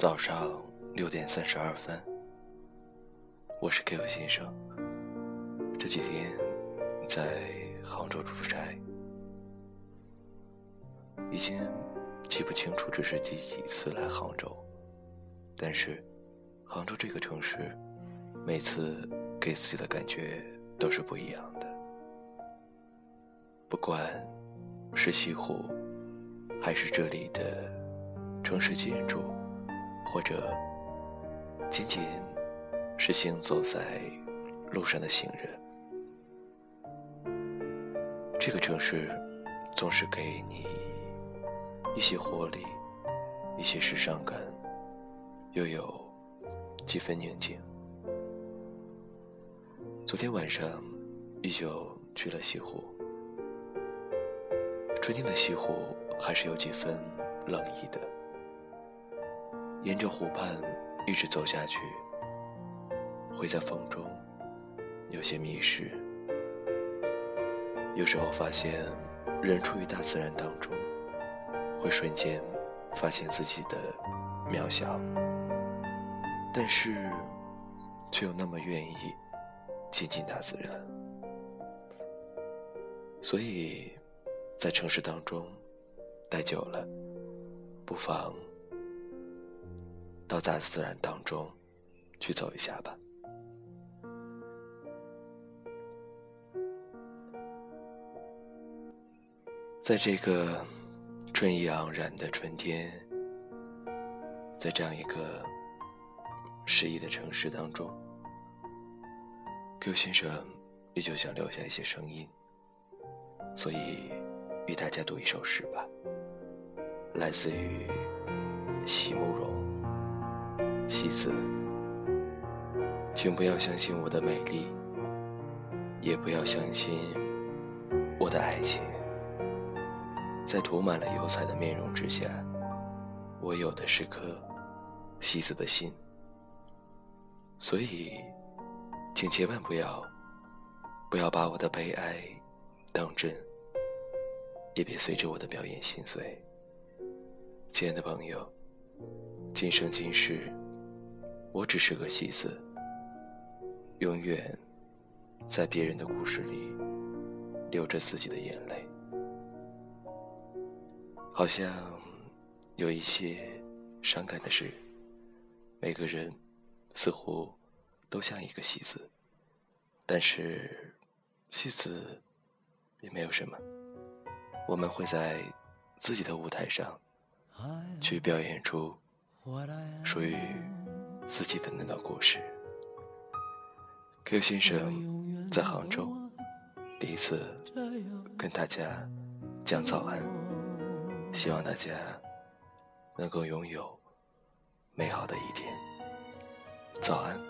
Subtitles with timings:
[0.00, 0.50] 早上
[0.94, 2.02] 六点三十二分，
[3.60, 4.50] 我是 Q 先生。
[5.78, 6.32] 这几天
[7.06, 7.42] 在
[7.84, 8.56] 杭州出差，
[11.30, 11.60] 已经
[12.30, 14.56] 记不清楚这是第几次来杭州，
[15.54, 16.02] 但是
[16.64, 17.58] 杭州这个城市，
[18.46, 19.06] 每次
[19.38, 20.42] 给自己的感觉
[20.78, 21.66] 都是不一样的。
[23.68, 24.00] 不管
[24.94, 25.62] 是西湖，
[26.58, 27.70] 还是这里的
[28.42, 29.20] 城市建筑。
[30.12, 30.52] 或者，
[31.70, 32.02] 仅仅
[32.98, 33.80] 是行走在
[34.72, 35.56] 路上的行人，
[38.40, 39.08] 这个城市
[39.76, 40.66] 总是给你
[41.94, 42.66] 一些活力，
[43.56, 44.36] 一些时尚感，
[45.52, 46.04] 又有
[46.84, 47.56] 几分宁静。
[50.04, 50.82] 昨天晚上
[51.40, 52.82] 依旧去了西湖，
[55.00, 55.72] 春天的西湖
[56.18, 56.98] 还是有几分
[57.46, 58.00] 冷意的。
[59.82, 60.54] 沿着湖畔
[61.06, 61.78] 一直走下去，
[63.34, 64.04] 会在风中
[65.08, 65.90] 有些迷失。
[67.94, 68.84] 有时候发现，
[69.42, 70.72] 人处于大自然当中，
[71.78, 72.42] 会瞬间
[72.92, 73.76] 发现自己的
[74.50, 75.00] 渺小，
[76.54, 77.10] 但是
[78.12, 78.94] 却又那么愿意
[79.90, 80.70] 接近大自然。
[83.22, 83.92] 所以，
[84.58, 85.46] 在城市当中
[86.30, 86.86] 待久了，
[87.84, 88.34] 不妨。
[90.30, 91.50] 到大自然当中
[92.20, 92.96] 去走一下吧。
[99.82, 100.64] 在这个
[101.34, 102.92] 春意盎然的春天，
[104.56, 105.44] 在这样一个
[106.64, 107.90] 诗意的城市当中
[109.80, 110.30] ，Q 先生
[110.94, 112.28] 依旧想留下一些声音，
[113.56, 114.12] 所以
[114.68, 115.84] 与大家读一首诗吧，
[117.14, 117.88] 来自于
[118.86, 119.49] 席慕容。
[120.90, 121.32] 戏子，
[123.14, 124.66] 请不要相信我的美丽，
[126.00, 126.92] 也不要相信
[128.18, 128.82] 我的爱情。
[130.44, 132.28] 在涂满了油彩的面容之下，
[133.40, 134.36] 我有的是颗
[135.20, 135.92] 戏子的心。
[137.60, 138.10] 所以，
[139.14, 140.02] 请千万不要，
[141.08, 142.16] 不要把我的悲哀
[142.92, 143.32] 当真，
[144.74, 146.36] 也别随着我的表演心碎。
[147.70, 148.52] 亲爱的朋友，
[149.54, 150.52] 今生今世。
[151.52, 152.60] 我只是个戏子，
[153.98, 154.56] 永远
[155.46, 156.72] 在别人的故事里
[157.70, 158.86] 流着自己的眼泪，
[161.32, 161.72] 好像
[162.76, 163.60] 有一些
[164.00, 164.70] 伤感的事。
[165.80, 166.32] 每个人
[166.94, 167.52] 似乎
[168.08, 169.10] 都像一个戏子，
[170.06, 170.94] 但是
[171.50, 172.20] 戏子
[173.00, 173.58] 也没有什么。
[174.68, 175.42] 我们会在
[175.98, 176.96] 自己的舞台上
[178.00, 178.94] 去表演出
[180.04, 180.36] 属于。
[181.30, 182.40] 自己的那段故事。
[184.24, 186.12] Q 先生在杭州
[186.98, 187.40] 第一次
[188.36, 189.08] 跟大家
[189.64, 190.20] 讲早安，
[191.32, 191.92] 希望大家
[193.16, 193.96] 能够拥有
[194.94, 195.72] 美好的一天。
[197.00, 197.49] 早安。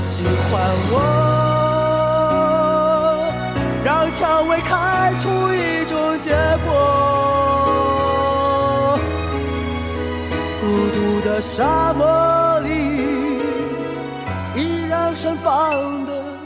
[0.00, 0.60] 喜欢
[0.92, 0.94] 我，
[3.84, 6.30] 让蔷薇开出一种结
[6.64, 6.68] 果。
[10.60, 12.70] 孤独的沙漠里，
[14.56, 14.58] 依
[14.88, 16.39] 然盛放的。